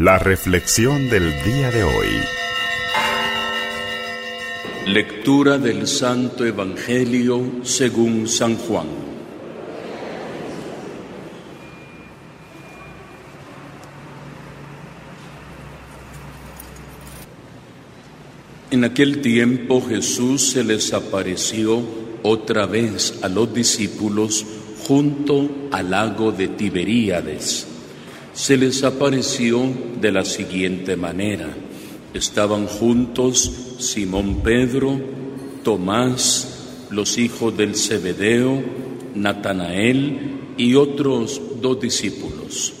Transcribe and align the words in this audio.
La 0.00 0.16
reflexión 0.16 1.10
del 1.10 1.24
día 1.42 1.72
de 1.72 1.82
hoy. 1.82 2.06
Lectura 4.86 5.58
del 5.58 5.88
Santo 5.88 6.46
Evangelio 6.46 7.64
según 7.64 8.28
San 8.28 8.54
Juan. 8.58 8.86
En 18.70 18.84
aquel 18.84 19.20
tiempo 19.20 19.84
Jesús 19.84 20.52
se 20.52 20.62
les 20.62 20.92
apareció 20.92 21.82
otra 22.22 22.66
vez 22.66 23.18
a 23.22 23.28
los 23.28 23.52
discípulos 23.52 24.46
junto 24.86 25.50
al 25.72 25.90
lago 25.90 26.30
de 26.30 26.46
Tiberíades. 26.46 27.67
Se 28.32 28.56
les 28.56 28.84
apareció 28.84 29.62
de 30.00 30.12
la 30.12 30.24
siguiente 30.24 30.96
manera. 30.96 31.48
Estaban 32.14 32.66
juntos 32.66 33.52
Simón 33.78 34.40
Pedro, 34.42 35.00
Tomás, 35.62 36.86
los 36.90 37.18
hijos 37.18 37.56
del 37.56 37.76
Zebedeo, 37.76 38.62
Natanael 39.14 40.54
y 40.56 40.74
otros 40.74 41.40
dos 41.60 41.80
discípulos. 41.80 42.72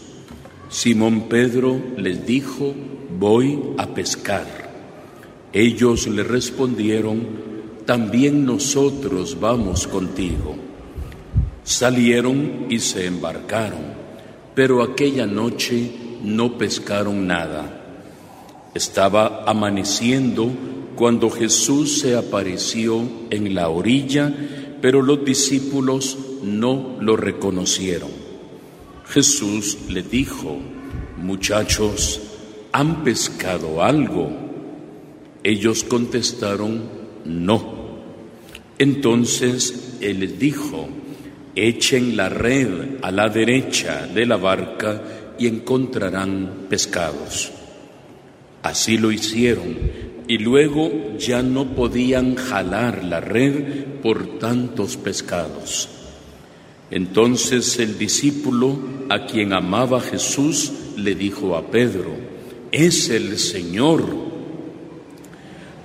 Simón 0.70 1.28
Pedro 1.28 1.80
les 1.96 2.26
dijo, 2.26 2.74
voy 3.18 3.58
a 3.78 3.94
pescar. 3.94 4.46
Ellos 5.52 6.06
le 6.06 6.22
respondieron, 6.22 7.26
también 7.86 8.44
nosotros 8.44 9.38
vamos 9.40 9.86
contigo. 9.86 10.56
Salieron 11.64 12.66
y 12.68 12.80
se 12.80 13.06
embarcaron, 13.06 13.97
pero 14.58 14.82
aquella 14.82 15.24
noche 15.24 15.88
no 16.24 16.58
pescaron 16.58 17.28
nada. 17.28 17.80
Estaba 18.74 19.44
amaneciendo 19.46 20.50
cuando 20.96 21.30
Jesús 21.30 22.00
se 22.00 22.16
apareció 22.16 23.08
en 23.30 23.54
la 23.54 23.68
orilla, 23.68 24.34
pero 24.82 25.00
los 25.00 25.24
discípulos 25.24 26.18
no 26.42 26.96
lo 27.00 27.16
reconocieron. 27.16 28.10
Jesús 29.06 29.78
le 29.90 30.02
dijo, 30.02 30.58
muchachos, 31.18 32.20
¿han 32.72 33.04
pescado 33.04 33.84
algo? 33.84 34.28
Ellos 35.44 35.84
contestaron, 35.84 36.82
no. 37.24 38.00
Entonces 38.76 39.98
Él 40.00 40.18
les 40.18 40.36
dijo, 40.36 40.88
echen 41.66 42.16
la 42.16 42.28
red 42.28 42.98
a 43.02 43.10
la 43.10 43.28
derecha 43.28 44.06
de 44.06 44.26
la 44.26 44.36
barca 44.36 45.02
y 45.38 45.46
encontrarán 45.46 46.66
pescados. 46.68 47.50
Así 48.62 48.98
lo 48.98 49.10
hicieron 49.10 49.76
y 50.28 50.38
luego 50.38 51.16
ya 51.18 51.42
no 51.42 51.74
podían 51.74 52.34
jalar 52.34 53.02
la 53.02 53.20
red 53.20 53.84
por 54.02 54.38
tantos 54.38 54.98
pescados. 54.98 55.88
Entonces 56.90 57.78
el 57.78 57.98
discípulo 57.98 58.78
a 59.08 59.26
quien 59.26 59.52
amaba 59.52 60.00
Jesús 60.00 60.72
le 60.96 61.14
dijo 61.14 61.56
a 61.56 61.70
Pedro, 61.70 62.10
es 62.72 63.08
el 63.08 63.38
Señor. 63.38 64.04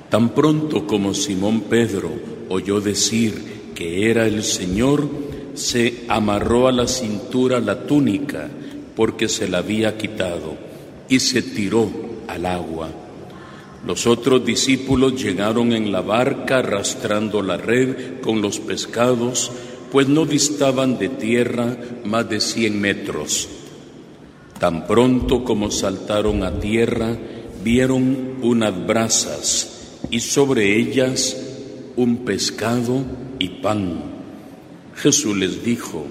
Tan 0.10 0.30
pronto 0.30 0.86
como 0.86 1.14
Simón 1.14 1.62
Pedro 1.62 2.12
oyó 2.50 2.82
decir 2.82 3.72
que 3.76 4.10
era 4.10 4.28
el 4.28 4.44
Señor, 4.44 5.08
se 5.54 6.06
amarró 6.08 6.68
a 6.68 6.72
la 6.72 6.88
cintura 6.88 7.60
la 7.60 7.86
túnica 7.86 8.50
porque 8.96 9.28
se 9.30 9.48
la 9.48 9.60
había 9.60 9.98
quitado 9.98 10.56
y 11.10 11.20
se 11.20 11.42
tiró 11.42 11.90
al 12.28 12.46
agua. 12.46 12.90
Los 13.86 14.08
otros 14.08 14.46
discípulos 14.46 15.22
llegaron 15.22 15.74
en 15.74 15.92
la 15.92 16.02
barca 16.02 16.60
arrastrando 16.60 17.42
la 17.42 17.58
red 17.58 18.22
con 18.22 18.42
los 18.42 18.60
pescados, 18.60 19.52
pues 19.92 20.08
no 20.08 20.26
distaban 20.26 20.98
de 20.98 21.10
tierra 21.10 21.78
más 22.06 22.30
de 22.30 22.40
cien 22.40 22.80
metros. 22.80 23.50
Tan 24.58 24.88
pronto 24.88 25.44
como 25.44 25.70
saltaron 25.70 26.44
a 26.44 26.60
tierra, 26.60 27.18
vieron 27.64 28.38
unas 28.42 28.88
brasas 28.88 30.00
y 30.10 30.22
sobre 30.22 30.78
ellas 30.78 31.36
un 31.98 32.18
pescado 32.20 33.04
y 33.40 33.50
pan. 33.50 34.13
Jesús 34.96 35.36
les 35.36 35.64
dijo, 35.64 36.06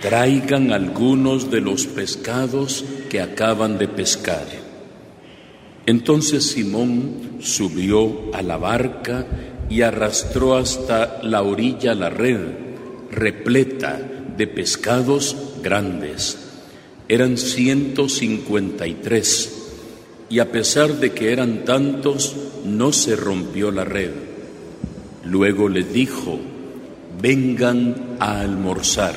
traigan 0.00 0.72
algunos 0.72 1.50
de 1.50 1.60
los 1.60 1.86
pescados 1.86 2.84
que 3.10 3.20
acaban 3.20 3.78
de 3.78 3.88
pescar. 3.88 4.46
Entonces 5.86 6.46
Simón 6.46 7.38
subió 7.40 8.34
a 8.34 8.42
la 8.42 8.56
barca 8.56 9.26
y 9.70 9.82
arrastró 9.82 10.56
hasta 10.56 11.22
la 11.22 11.42
orilla 11.42 11.94
la 11.94 12.10
red, 12.10 12.40
repleta 13.10 14.00
de 14.36 14.46
pescados 14.46 15.36
grandes. 15.62 16.38
Eran 17.08 17.38
ciento 17.38 18.08
cincuenta 18.08 18.86
y 18.86 18.94
tres, 18.94 19.70
y 20.30 20.40
a 20.40 20.52
pesar 20.52 21.00
de 21.00 21.12
que 21.12 21.32
eran 21.32 21.64
tantos, 21.64 22.36
no 22.64 22.92
se 22.92 23.16
rompió 23.16 23.70
la 23.70 23.84
red. 23.84 24.10
Luego 25.24 25.68
les 25.68 25.92
dijo, 25.92 26.38
vengan 27.20 28.16
a 28.20 28.40
almorzar. 28.40 29.14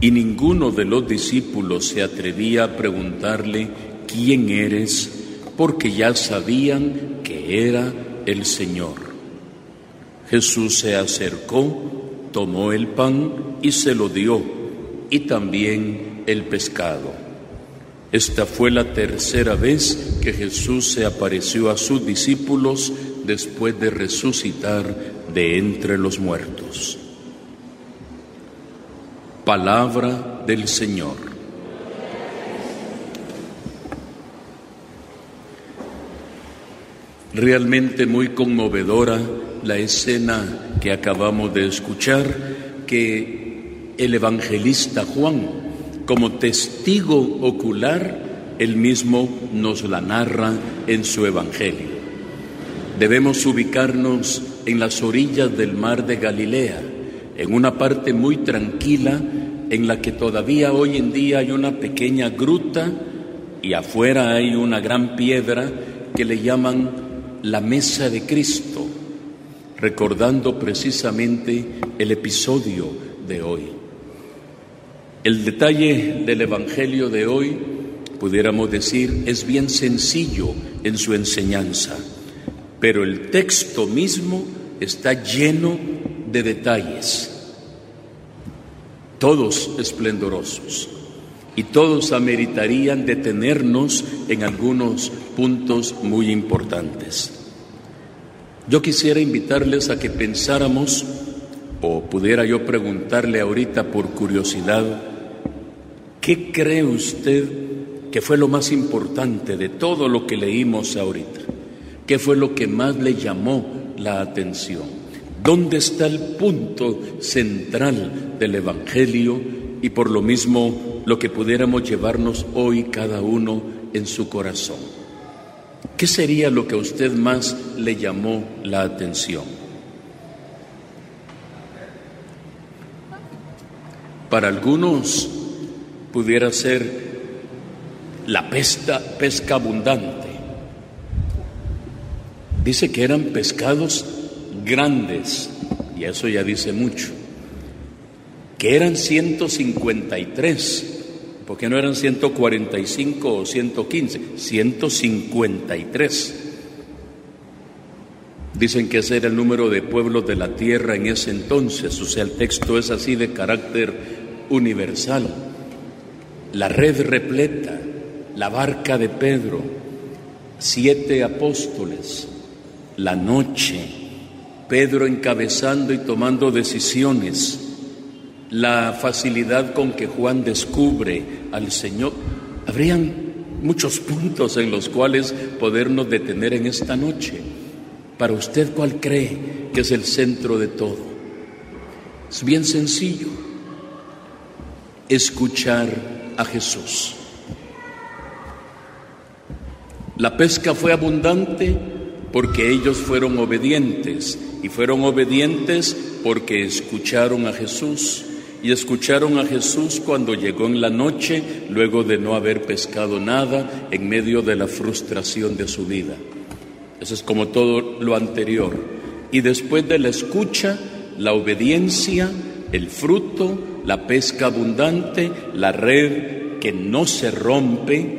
Y 0.00 0.10
ninguno 0.10 0.70
de 0.70 0.84
los 0.84 1.06
discípulos 1.06 1.88
se 1.88 2.02
atrevía 2.02 2.64
a 2.64 2.76
preguntarle, 2.76 3.68
¿quién 4.06 4.48
eres? 4.48 5.20
porque 5.60 5.92
ya 5.92 6.14
sabían 6.14 7.20
que 7.22 7.68
era 7.68 7.92
el 8.24 8.46
Señor. 8.46 8.94
Jesús 10.30 10.78
se 10.78 10.96
acercó, 10.96 12.30
tomó 12.32 12.72
el 12.72 12.86
pan 12.86 13.58
y 13.60 13.72
se 13.72 13.94
lo 13.94 14.08
dio, 14.08 14.42
y 15.10 15.18
también 15.20 16.22
el 16.26 16.44
pescado. 16.44 17.12
Esta 18.10 18.46
fue 18.46 18.70
la 18.70 18.94
tercera 18.94 19.54
vez 19.54 20.18
que 20.22 20.32
Jesús 20.32 20.92
se 20.92 21.04
apareció 21.04 21.68
a 21.68 21.76
sus 21.76 22.06
discípulos 22.06 22.90
después 23.30 23.78
de 23.78 23.90
resucitar 23.90 24.84
de 25.32 25.56
entre 25.56 25.96
los 25.96 26.18
muertos. 26.18 26.98
Palabra 29.44 30.42
del 30.44 30.66
Señor. 30.66 31.14
Realmente 37.32 38.06
muy 38.06 38.30
conmovedora 38.30 39.20
la 39.62 39.78
escena 39.78 40.78
que 40.80 40.90
acabamos 40.90 41.54
de 41.54 41.68
escuchar, 41.68 42.26
que 42.84 43.94
el 43.96 44.12
evangelista 44.12 45.04
Juan, 45.04 45.48
como 46.04 46.32
testigo 46.32 47.38
ocular, 47.42 48.56
él 48.58 48.74
mismo 48.74 49.28
nos 49.54 49.84
la 49.84 50.00
narra 50.00 50.52
en 50.88 51.04
su 51.04 51.24
evangelio. 51.26 51.99
Debemos 53.00 53.46
ubicarnos 53.46 54.42
en 54.66 54.78
las 54.78 55.02
orillas 55.02 55.56
del 55.56 55.72
mar 55.72 56.06
de 56.06 56.16
Galilea, 56.16 56.82
en 57.34 57.54
una 57.54 57.78
parte 57.78 58.12
muy 58.12 58.36
tranquila 58.36 59.18
en 59.70 59.86
la 59.86 60.02
que 60.02 60.12
todavía 60.12 60.74
hoy 60.74 60.98
en 60.98 61.10
día 61.10 61.38
hay 61.38 61.50
una 61.50 61.80
pequeña 61.80 62.28
gruta 62.28 62.92
y 63.62 63.72
afuera 63.72 64.34
hay 64.34 64.54
una 64.54 64.80
gran 64.80 65.16
piedra 65.16 65.72
que 66.14 66.26
le 66.26 66.42
llaman 66.42 66.90
la 67.42 67.62
mesa 67.62 68.10
de 68.10 68.26
Cristo, 68.26 68.86
recordando 69.78 70.58
precisamente 70.58 71.64
el 71.98 72.12
episodio 72.12 72.86
de 73.26 73.40
hoy. 73.40 73.62
El 75.24 75.46
detalle 75.46 76.22
del 76.26 76.42
Evangelio 76.42 77.08
de 77.08 77.26
hoy, 77.26 77.56
pudiéramos 78.18 78.70
decir, 78.70 79.22
es 79.24 79.46
bien 79.46 79.70
sencillo 79.70 80.52
en 80.84 80.98
su 80.98 81.14
enseñanza, 81.14 81.96
pero 82.80 83.04
el 83.04 83.30
texto 83.30 83.86
mismo 83.86 84.42
está 84.80 85.22
lleno 85.22 85.78
de 86.32 86.42
detalles, 86.42 87.30
todos 89.18 89.72
esplendorosos 89.78 90.88
y 91.56 91.64
todos 91.64 92.12
ameritarían 92.12 93.04
detenernos 93.04 94.02
en 94.28 94.44
algunos 94.44 95.10
puntos 95.36 95.94
muy 96.02 96.30
importantes. 96.30 97.32
Yo 98.66 98.80
quisiera 98.80 99.20
invitarles 99.20 99.90
a 99.90 99.98
que 99.98 100.08
pensáramos, 100.08 101.04
o 101.82 102.04
pudiera 102.04 102.44
yo 102.46 102.64
preguntarle 102.64 103.40
ahorita 103.40 103.90
por 103.90 104.10
curiosidad, 104.10 105.02
¿qué 106.20 106.52
cree 106.52 106.84
usted 106.84 107.44
que 108.10 108.22
fue 108.22 108.38
lo 108.38 108.48
más 108.48 108.72
importante 108.72 109.56
de 109.56 109.68
todo 109.68 110.08
lo 110.08 110.26
que 110.26 110.36
leímos 110.36 110.96
ahorita? 110.96 111.49
¿Qué 112.10 112.18
fue 112.18 112.34
lo 112.34 112.56
que 112.56 112.66
más 112.66 112.96
le 112.96 113.14
llamó 113.14 113.64
la 113.96 114.20
atención? 114.20 114.82
¿Dónde 115.44 115.76
está 115.76 116.08
el 116.08 116.18
punto 116.18 116.98
central 117.20 118.34
del 118.36 118.56
Evangelio 118.56 119.40
y 119.80 119.90
por 119.90 120.10
lo 120.10 120.20
mismo 120.20 121.02
lo 121.06 121.20
que 121.20 121.30
pudiéramos 121.30 121.88
llevarnos 121.88 122.46
hoy 122.54 122.82
cada 122.90 123.20
uno 123.20 123.62
en 123.92 124.08
su 124.08 124.28
corazón. 124.28 124.78
¿Qué 125.96 126.08
sería 126.08 126.50
lo 126.50 126.66
que 126.66 126.74
a 126.74 126.78
usted 126.78 127.12
más 127.12 127.56
le 127.76 127.94
llamó 127.94 128.42
la 128.64 128.82
atención? 128.82 129.44
Para 134.28 134.48
algunos 134.48 135.30
pudiera 136.12 136.50
ser 136.50 137.08
la 138.26 138.50
pesca 138.50 139.54
abundante. 139.54 140.29
Dice 142.70 142.92
que 142.92 143.02
eran 143.02 143.32
pescados 143.32 144.04
grandes, 144.64 145.50
y 145.98 146.04
eso 146.04 146.28
ya 146.28 146.44
dice 146.44 146.72
mucho, 146.72 147.08
que 148.58 148.76
eran 148.76 148.94
153, 148.94 150.86
porque 151.48 151.68
no 151.68 151.76
eran 151.76 151.96
145 151.96 153.34
o 153.34 153.44
115, 153.44 154.20
153. 154.36 156.34
Dicen 158.54 158.88
que 158.88 158.98
ese 158.98 159.16
era 159.16 159.26
el 159.26 159.34
número 159.34 159.68
de 159.68 159.82
pueblos 159.82 160.24
de 160.28 160.36
la 160.36 160.54
tierra 160.54 160.94
en 160.94 161.08
ese 161.08 161.32
entonces, 161.32 162.00
o 162.00 162.06
sea, 162.06 162.22
el 162.22 162.30
texto 162.36 162.78
es 162.78 162.92
así 162.92 163.16
de 163.16 163.32
carácter 163.32 163.92
universal. 164.48 165.26
La 166.52 166.68
red 166.68 167.00
repleta, 167.00 167.80
la 168.36 168.48
barca 168.48 168.96
de 168.96 169.08
Pedro, 169.08 169.60
siete 170.60 171.24
apóstoles, 171.24 172.28
la 173.00 173.16
noche, 173.16 173.80
Pedro 174.68 175.06
encabezando 175.06 175.92
y 175.94 175.98
tomando 175.98 176.50
decisiones, 176.50 177.58
la 178.50 178.92
facilidad 178.92 179.72
con 179.72 179.92
que 179.92 180.06
Juan 180.06 180.44
descubre 180.44 181.24
al 181.50 181.72
Señor. 181.72 182.12
Habrían 182.66 183.12
muchos 183.62 184.00
puntos 184.00 184.58
en 184.58 184.70
los 184.70 184.90
cuales 184.90 185.32
podernos 185.58 186.10
detener 186.10 186.52
en 186.52 186.66
esta 186.66 186.94
noche. 186.94 187.40
Para 188.18 188.34
usted, 188.34 188.74
¿cuál 188.74 189.00
cree 189.00 189.70
que 189.72 189.80
es 189.80 189.90
el 189.92 190.04
centro 190.04 190.58
de 190.58 190.68
todo? 190.68 190.98
Es 192.30 192.44
bien 192.44 192.66
sencillo. 192.66 193.28
Escuchar 195.08 195.88
a 196.36 196.44
Jesús. 196.44 197.14
La 200.18 200.36
pesca 200.36 200.74
fue 200.74 200.92
abundante 200.92 201.99
porque 202.32 202.70
ellos 202.70 202.96
fueron 202.96 203.38
obedientes 203.38 204.38
y 204.62 204.68
fueron 204.68 205.02
obedientes 205.04 205.96
porque 206.22 206.64
escucharon 206.64 207.46
a 207.46 207.52
Jesús 207.52 208.24
y 208.62 208.72
escucharon 208.72 209.38
a 209.38 209.46
Jesús 209.46 210.00
cuando 210.04 210.34
llegó 210.34 210.66
en 210.66 210.80
la 210.80 210.90
noche, 210.90 211.42
luego 211.70 212.04
de 212.04 212.18
no 212.18 212.34
haber 212.34 212.62
pescado 212.62 213.18
nada, 213.18 213.88
en 213.90 214.08
medio 214.08 214.42
de 214.42 214.56
la 214.56 214.66
frustración 214.66 215.56
de 215.56 215.66
su 215.66 215.86
vida. 215.86 216.14
Eso 217.00 217.14
es 217.14 217.22
como 217.22 217.48
todo 217.48 217.80
lo 218.00 218.14
anterior. 218.14 218.76
Y 219.32 219.40
después 219.40 219.88
de 219.88 219.98
la 219.98 220.08
escucha, 220.08 220.78
la 221.16 221.32
obediencia, 221.32 222.30
el 222.72 222.88
fruto, 222.88 223.58
la 223.86 224.06
pesca 224.06 224.46
abundante, 224.46 225.30
la 225.54 225.72
red 225.72 226.58
que 226.60 226.72
no 226.72 227.06
se 227.06 227.30
rompe, 227.30 228.18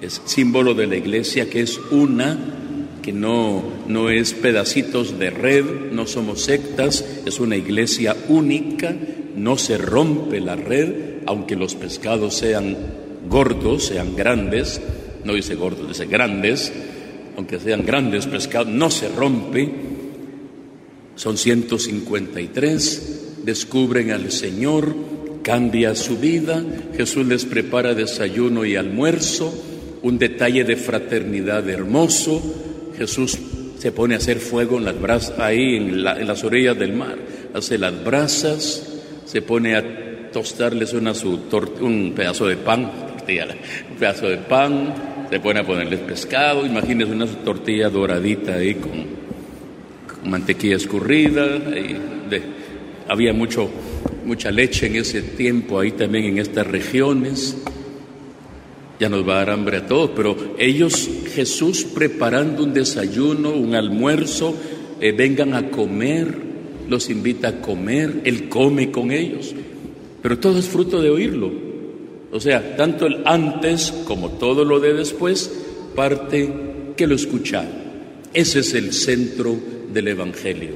es 0.00 0.20
símbolo 0.24 0.74
de 0.74 0.88
la 0.88 0.96
iglesia 0.96 1.48
que 1.48 1.60
es 1.60 1.78
una, 1.92 2.59
que 3.02 3.12
no, 3.12 3.62
no 3.88 4.10
es 4.10 4.34
pedacitos 4.34 5.18
de 5.18 5.30
red, 5.30 5.64
no 5.92 6.06
somos 6.06 6.42
sectas, 6.42 7.04
es 7.24 7.40
una 7.40 7.56
iglesia 7.56 8.16
única 8.28 8.94
no 9.36 9.56
se 9.56 9.78
rompe 9.78 10.40
la 10.40 10.56
red, 10.56 11.20
aunque 11.26 11.56
los 11.56 11.74
pescados 11.74 12.34
sean 12.34 12.76
gordos, 13.28 13.86
sean 13.86 14.16
grandes, 14.16 14.80
no 15.24 15.34
dice 15.34 15.54
gordos, 15.54 15.88
dice 15.88 16.06
grandes, 16.06 16.72
aunque 17.36 17.58
sean 17.58 17.84
grandes 17.84 18.26
pescados, 18.26 18.68
no 18.68 18.90
se 18.90 19.08
rompe. 19.08 19.70
Son 21.16 21.36
153, 21.36 23.42
descubren 23.44 24.10
al 24.10 24.32
Señor, 24.32 24.94
cambia 25.42 25.94
su 25.94 26.18
vida, 26.18 26.64
Jesús 26.96 27.26
les 27.26 27.44
prepara 27.44 27.94
desayuno 27.94 28.64
y 28.64 28.76
almuerzo, 28.76 29.52
un 30.02 30.18
detalle 30.18 30.64
de 30.64 30.76
fraternidad 30.76 31.68
hermoso, 31.68 32.42
Jesús 33.00 33.38
se 33.78 33.92
pone 33.92 34.14
a 34.14 34.18
hacer 34.18 34.40
fuego 34.40 34.76
en 34.76 34.84
las 34.84 35.00
brasas, 35.00 35.38
ahí 35.38 35.76
en, 35.76 36.06
en 36.06 36.26
las 36.26 36.44
orillas 36.44 36.78
del 36.78 36.92
mar, 36.92 37.16
hace 37.54 37.78
las 37.78 38.04
brasas, 38.04 39.00
se 39.24 39.40
pone 39.40 39.74
a 39.74 40.30
tostarles 40.30 40.92
una 40.92 41.14
su 41.14 41.40
un 41.80 42.12
pedazo 42.14 42.46
de 42.46 42.58
pan, 42.58 42.92
tortilla, 43.16 43.46
un 43.90 43.96
pedazo 43.96 44.28
de 44.28 44.36
pan, 44.36 44.94
se 45.30 45.40
pone 45.40 45.60
a 45.60 45.66
ponerles 45.66 46.00
pescado, 46.00 46.66
imagínense 46.66 47.14
una 47.14 47.24
tortilla 47.24 47.88
doradita 47.88 48.56
ahí 48.56 48.74
con, 48.74 49.06
mantequilla 50.30 50.76
escurrida, 50.76 51.58
había 53.08 53.32
mucho, 53.32 53.70
mucha 54.26 54.50
leche 54.50 54.88
en 54.88 54.96
ese 54.96 55.22
tiempo 55.22 55.80
ahí 55.80 55.92
también 55.92 56.26
en 56.26 56.38
estas 56.38 56.66
regiones. 56.66 57.56
Ya 58.98 59.08
nos 59.08 59.26
va 59.26 59.36
a 59.36 59.36
dar 59.36 59.50
hambre 59.50 59.78
a 59.78 59.86
todos, 59.86 60.10
pero 60.14 60.36
ellos, 60.58 61.08
Jesús 61.34 61.84
preparando 61.84 62.64
un 62.64 62.72
desayuno, 62.74 63.50
un 63.50 63.74
almuerzo, 63.74 64.54
eh, 65.00 65.12
vengan 65.12 65.54
a 65.54 65.70
comer, 65.70 66.34
los 66.88 67.08
invita 67.08 67.48
a 67.48 67.60
comer, 67.60 68.20
Él 68.24 68.48
come 68.48 68.90
con 68.90 69.10
ellos, 69.10 69.54
pero 70.22 70.38
todo 70.38 70.58
es 70.58 70.68
fruto 70.68 71.00
de 71.00 71.10
oírlo. 71.10 71.50
O 72.32 72.38
sea, 72.38 72.76
tanto 72.76 73.06
el 73.06 73.22
antes 73.24 73.92
como 74.04 74.30
todo 74.30 74.64
lo 74.64 74.78
de 74.78 74.94
después 74.94 75.50
parte 75.94 76.52
que 76.96 77.06
lo 77.06 77.14
escucha. 77.14 77.64
Ese 78.32 78.60
es 78.60 78.74
el 78.74 78.92
centro 78.92 79.56
del 79.92 80.08
Evangelio, 80.08 80.74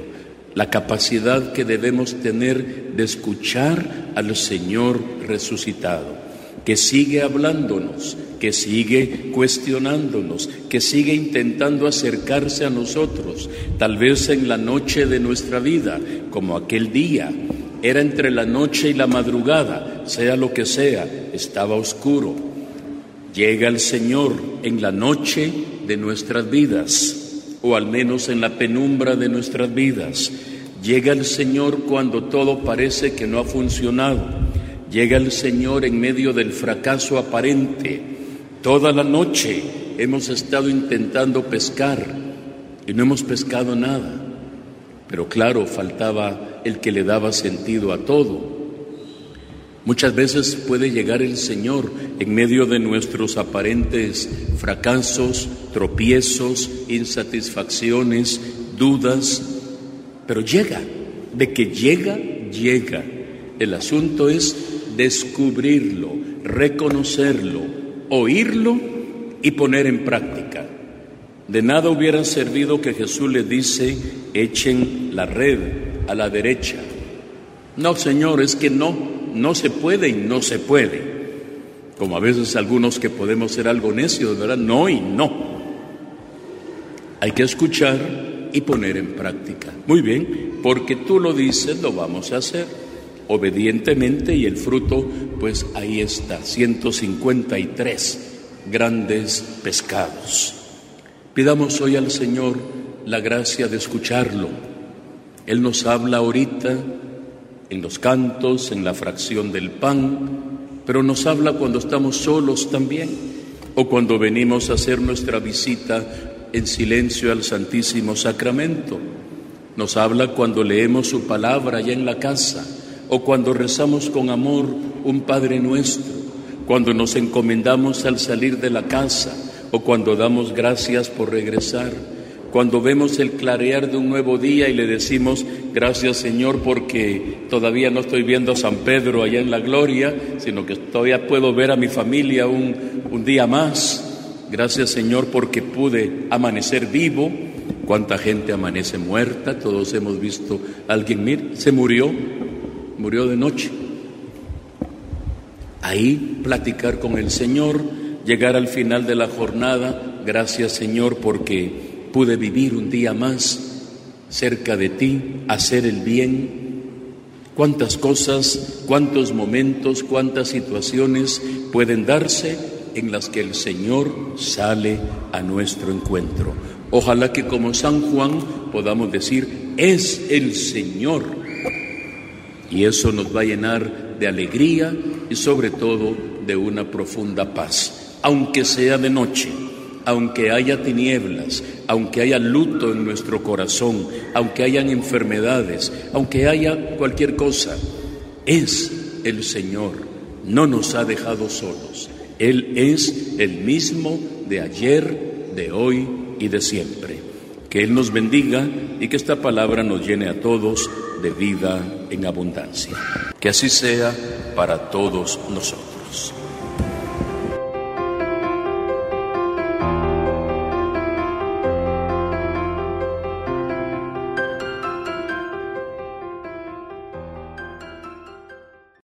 la 0.55 0.71
capacidad 0.71 1.53
que 1.53 1.65
debemos 1.65 2.15
tener 2.15 2.95
de 2.97 3.05
escuchar 3.05 4.11
al 4.17 4.35
Señor 4.35 5.01
resucitado, 5.27 6.17
que 6.65 6.77
sigue 6.77 7.23
hablándonos, 7.23 8.17
que 8.41 8.53
sigue 8.53 9.31
cuestionándonos, 9.33 10.49
que 10.69 10.81
sigue 10.81 11.15
intentando 11.15 11.87
acercarse 11.87 12.65
a 12.65 12.71
nosotros, 12.71 13.49
tal 13.79 13.97
vez 13.97 14.29
en 14.29 14.49
la 14.49 14.57
noche 14.57 15.07
de 15.07 15.21
nuestra 15.21 15.61
vida, 15.61 16.01
como 16.31 16.57
aquel 16.57 16.93
día. 16.93 17.31
Era 17.83 18.01
entre 18.01 18.31
la 18.31 18.47
noche 18.47 18.91
y 18.91 18.95
la 18.95 19.07
madrugada, 19.07 20.05
sea 20.07 20.37
lo 20.37 20.53
que 20.55 20.65
sea, 20.65 21.07
estaba 21.33 21.75
oscuro. 21.75 22.35
Llega 23.35 23.69
el 23.69 23.81
Señor 23.81 24.35
en 24.63 24.81
la 24.81 24.93
noche 24.93 25.53
de 25.87 25.97
nuestras 25.97 26.51
vidas, 26.51 27.17
o 27.63 27.77
al 27.77 27.87
menos 27.87 28.29
en 28.29 28.41
la 28.41 28.59
penumbra 28.59 29.17
de 29.17 29.29
nuestras 29.29 29.75
vidas. 29.75 30.31
Llega 30.83 31.13
el 31.13 31.25
Señor 31.25 31.81
cuando 31.81 32.25
todo 32.25 32.61
parece 32.61 33.15
que 33.15 33.27
no 33.27 33.39
ha 33.39 33.45
funcionado. 33.45 34.54
Llega 34.95 35.17
el 35.17 35.33
Señor 35.33 35.85
en 35.85 35.99
medio 35.99 36.33
del 36.33 36.53
fracaso 36.53 37.19
aparente 37.19 38.01
Toda 38.63 38.93
la 38.93 39.03
noche 39.03 39.61
hemos 39.99 40.29
estado 40.29 40.69
intentando 40.69 41.43
pescar 41.47 42.07
y 42.87 42.95
no 42.95 43.03
hemos 43.03 43.25
pescado 43.25 43.75
nada. 43.75 44.25
Pero 45.09 45.29
claro, 45.29 45.67
faltaba 45.67 46.63
el 46.65 46.79
que 46.79 46.93
le 46.93 47.03
daba 47.03 47.33
sentido 47.33 47.93
a 47.93 47.99
todo. 47.99 48.55
Muchas 49.85 50.15
veces 50.15 50.55
puede 50.55 50.93
llegar 50.93 51.23
el 51.23 51.39
Señor 51.39 51.91
en 52.21 52.33
medio 52.33 52.65
de 52.65 52.79
nuestros 52.79 53.37
aparentes 53.37 54.29
fracasos, 54.59 55.49
tropiezos, 55.73 56.71
insatisfacciones, 56.87 58.41
dudas, 58.79 59.43
pero 60.29 60.41
llega, 60.41 60.81
de 61.33 61.53
que 61.53 61.67
llega, 61.67 62.17
llega. 62.17 63.05
El 63.59 63.75
asunto 63.75 64.29
es 64.29 64.74
descubrirlo, 64.97 66.11
reconocerlo, 66.43 67.61
oírlo 68.11 68.79
y 69.43 69.51
poner 69.53 69.87
en 69.87 70.05
práctica. 70.05 70.67
De 71.49 71.63
nada 71.63 71.91
hubiera 71.91 72.25
servido 72.25 72.81
que 72.81 72.95
Jesús 72.95 73.31
le 73.31 73.43
dice, 73.43 73.97
echen 74.33 75.11
la 75.13 75.27
red 75.27 75.59
a 76.09 76.15
la 76.15 76.31
derecha. 76.31 76.77
No, 77.77 77.95
Señor, 77.97 78.41
es 78.41 78.57
que 78.57 78.71
no, 78.71 78.97
no 79.35 79.55
se 79.55 79.71
puede 79.71 80.09
y 80.09 80.15
no 80.15 80.41
se 80.41 80.59
puede. 80.59 81.15
Como 81.99 82.17
a 82.17 82.21
veces 82.21 82.57
algunos 82.57 82.99
que 82.99 83.11
podemos 83.11 83.53
ser 83.53 83.69
algo 83.69 83.93
necios, 83.93 84.39
¿verdad? 84.39 84.57
No 84.57 84.89
y 84.89 85.01
no. 85.01 85.55
Hay 87.21 87.33
que 87.33 87.43
escuchar 87.43 88.51
y 88.53 88.61
poner 88.63 88.97
en 88.97 89.15
práctica. 89.15 89.73
Muy 89.87 90.01
bien, 90.01 90.59
porque 90.63 90.97
tú 90.97 91.21
lo 91.21 91.33
dices, 91.33 91.81
lo 91.83 91.93
vamos 91.93 92.33
a 92.33 92.39
hacer 92.39 92.84
obedientemente 93.29 94.35
y 94.35 94.47
el 94.47 94.57
fruto, 94.57 95.07
pues 95.41 95.67
ahí 95.75 96.01
está, 96.01 96.43
153 96.43 98.19
grandes 98.71 99.45
pescados. 99.63 100.55
Pidamos 101.35 101.81
hoy 101.81 101.97
al 101.97 102.11
Señor 102.11 102.57
la 103.07 103.21
gracia 103.21 103.69
de 103.69 103.77
escucharlo. 103.77 104.49
Él 105.47 105.63
nos 105.63 105.85
habla 105.87 106.19
ahorita 106.19 106.77
en 107.71 107.83
los 107.83 107.99
cantos, 107.99 108.73
en 108.73 108.85
la 108.85 108.95
fracción 108.95 109.53
del 109.53 109.71
pan, 109.71 110.81
pero 110.87 111.03
nos 111.03 111.27
habla 111.27 111.55
cuando 111.55 111.79
estamos 111.79 112.17
solos 112.17 112.71
también. 112.71 113.35
o 113.77 113.89
cuando 113.89 114.21
venimos 114.21 114.71
a 114.71 114.75
hacer 114.75 115.01
nuestra 115.01 115.41
visita 115.41 116.47
en 116.53 116.65
silencio 116.69 117.33
al 117.33 117.43
Santísimo 117.43 118.15
Sacramento. 118.15 119.01
Nos 119.77 119.97
habla 119.97 120.29
cuando 120.29 120.63
leemos 120.63 121.09
su 121.09 121.27
palabra 121.27 121.79
allá 121.79 121.93
en 121.93 122.07
la 122.07 122.21
casa 122.21 122.65
o 123.09 123.23
cuando 123.23 123.53
rezamos 123.53 124.11
con 124.11 124.31
amor 124.31 124.67
un 125.05 125.23
Padre 125.23 125.61
nuestro, 125.61 126.13
cuando 126.67 126.95
nos 126.95 127.17
encomendamos 127.17 128.05
al 128.05 128.19
salir 128.19 128.59
de 128.59 128.71
la 128.71 128.85
casa 128.85 129.35
o 129.71 129.81
cuando 129.81 130.17
damos 130.17 130.53
gracias 130.55 131.11
por 131.11 131.31
regresar, 131.31 131.93
cuando 132.55 132.81
vemos 132.81 133.19
el 133.19 133.33
clarear 133.33 133.91
de 133.91 133.97
un 133.97 134.09
nuevo 134.09 134.39
día 134.39 134.69
y 134.69 134.75
le 134.75 134.87
decimos 134.87 135.45
gracias 135.73 136.19
Señor 136.19 136.61
porque 136.61 137.39
todavía 137.51 137.91
no 137.91 137.99
estoy 137.99 138.23
viendo 138.23 138.53
a 138.53 138.57
San 138.57 138.77
Pedro 138.77 139.25
allá 139.25 139.41
en 139.41 139.51
la 139.51 139.59
gloria, 139.59 140.15
sino 140.39 140.65
que 140.65 140.77
todavía 140.77 141.27
puedo 141.27 141.53
ver 141.53 141.73
a 141.73 141.77
mi 141.77 141.89
familia 141.89 142.47
un, 142.47 143.25
día 143.25 143.49
más. 143.49 144.47
Gracias 144.53 144.91
Señor 144.91 145.27
porque 145.33 145.63
pude 145.63 146.27
amanecer 146.31 146.87
vivo. 146.87 147.29
Cuánta 147.87 148.19
gente 148.19 148.53
amanece 148.53 148.99
muerta, 148.99 149.59
todos 149.59 149.93
hemos 149.93 150.21
visto 150.21 150.61
a 150.87 150.93
alguien, 150.93 151.25
mir, 151.25 151.51
se 151.55 151.73
murió, 151.73 152.13
murió 153.05 153.27
de 153.27 153.37
noche. 153.37 153.71
Ahí 155.83 156.41
platicar 156.43 157.01
con 157.01 157.19
el 157.19 157.31
Señor, 157.31 157.83
llegar 158.25 158.57
al 158.57 158.67
final 158.67 159.07
de 159.07 159.15
la 159.15 159.29
jornada, 159.29 160.23
gracias 160.25 160.73
Señor 160.73 161.19
porque 161.19 162.09
pude 162.15 162.37
vivir 162.37 162.75
un 162.75 162.89
día 162.89 163.13
más 163.13 163.83
cerca 164.31 164.79
de 164.79 164.89
ti, 164.89 165.43
hacer 165.49 165.85
el 165.85 166.01
bien. 166.01 166.63
Cuántas 167.55 167.99
cosas, 167.99 168.85
cuántos 168.87 169.35
momentos, 169.35 170.03
cuántas 170.03 170.49
situaciones 170.49 171.43
pueden 171.75 172.07
darse 172.07 172.57
en 172.95 173.13
las 173.13 173.29
que 173.29 173.41
el 173.41 173.55
Señor 173.55 174.37
sale 174.39 174.99
a 175.31 175.43
nuestro 175.43 175.93
encuentro. 175.93 176.55
Ojalá 176.91 177.35
que 177.35 177.45
como 177.45 177.75
San 177.75 178.01
Juan 178.01 178.39
podamos 178.73 179.13
decir, 179.13 179.75
es 179.77 180.23
el 180.31 180.55
Señor. 180.55 181.44
Y 182.71 182.85
eso 182.85 183.13
nos 183.13 183.35
va 183.35 183.43
a 183.43 183.45
llenar 183.45 184.17
de 184.19 184.27
alegría 184.27 184.95
y 185.29 185.37
sobre 185.37 185.71
todo 185.71 186.17
de 186.47 186.57
una 186.57 186.91
profunda 186.91 187.55
paz, 187.55 188.19
aunque 188.23 188.65
sea 188.65 188.99
de 188.99 189.11
noche, 189.11 189.49
aunque 190.05 190.51
haya 190.51 190.83
tinieblas, 190.83 191.63
aunque 191.87 192.23
haya 192.23 192.39
luto 192.39 192.93
en 192.93 193.05
nuestro 193.05 193.43
corazón, 193.43 194.09
aunque 194.35 194.63
hayan 194.63 194.91
enfermedades, 194.91 195.93
aunque 196.13 196.47
haya 196.47 196.97
cualquier 196.97 197.37
cosa, 197.37 197.77
es 198.47 199.21
el 199.25 199.45
Señor, 199.45 199.93
no 200.45 200.67
nos 200.67 200.95
ha 200.95 201.05
dejado 201.05 201.49
solos. 201.49 202.11
Él 202.39 202.73
es 202.77 203.35
el 203.39 203.59
mismo 203.59 204.19
de 204.49 204.61
ayer, 204.61 205.53
de 205.55 205.73
hoy 205.73 206.07
y 206.39 206.49
de 206.49 206.61
siempre. 206.61 207.34
Que 207.75 207.83
Él 207.83 207.93
nos 207.93 208.13
bendiga 208.13 208.65
y 209.01 209.09
que 209.09 209.17
esta 209.17 209.35
palabra 209.35 209.83
nos 209.83 210.07
llene 210.07 210.29
a 210.29 210.41
todos 210.41 210.89
de 211.21 211.31
vida 211.31 212.07
en 212.09 212.25
abundancia. 212.25 212.97
Que 213.41 213.49
así 213.49 213.69
sea 213.69 214.15
para 214.55 214.91
todos 214.91 215.41
nosotros. 215.51 215.94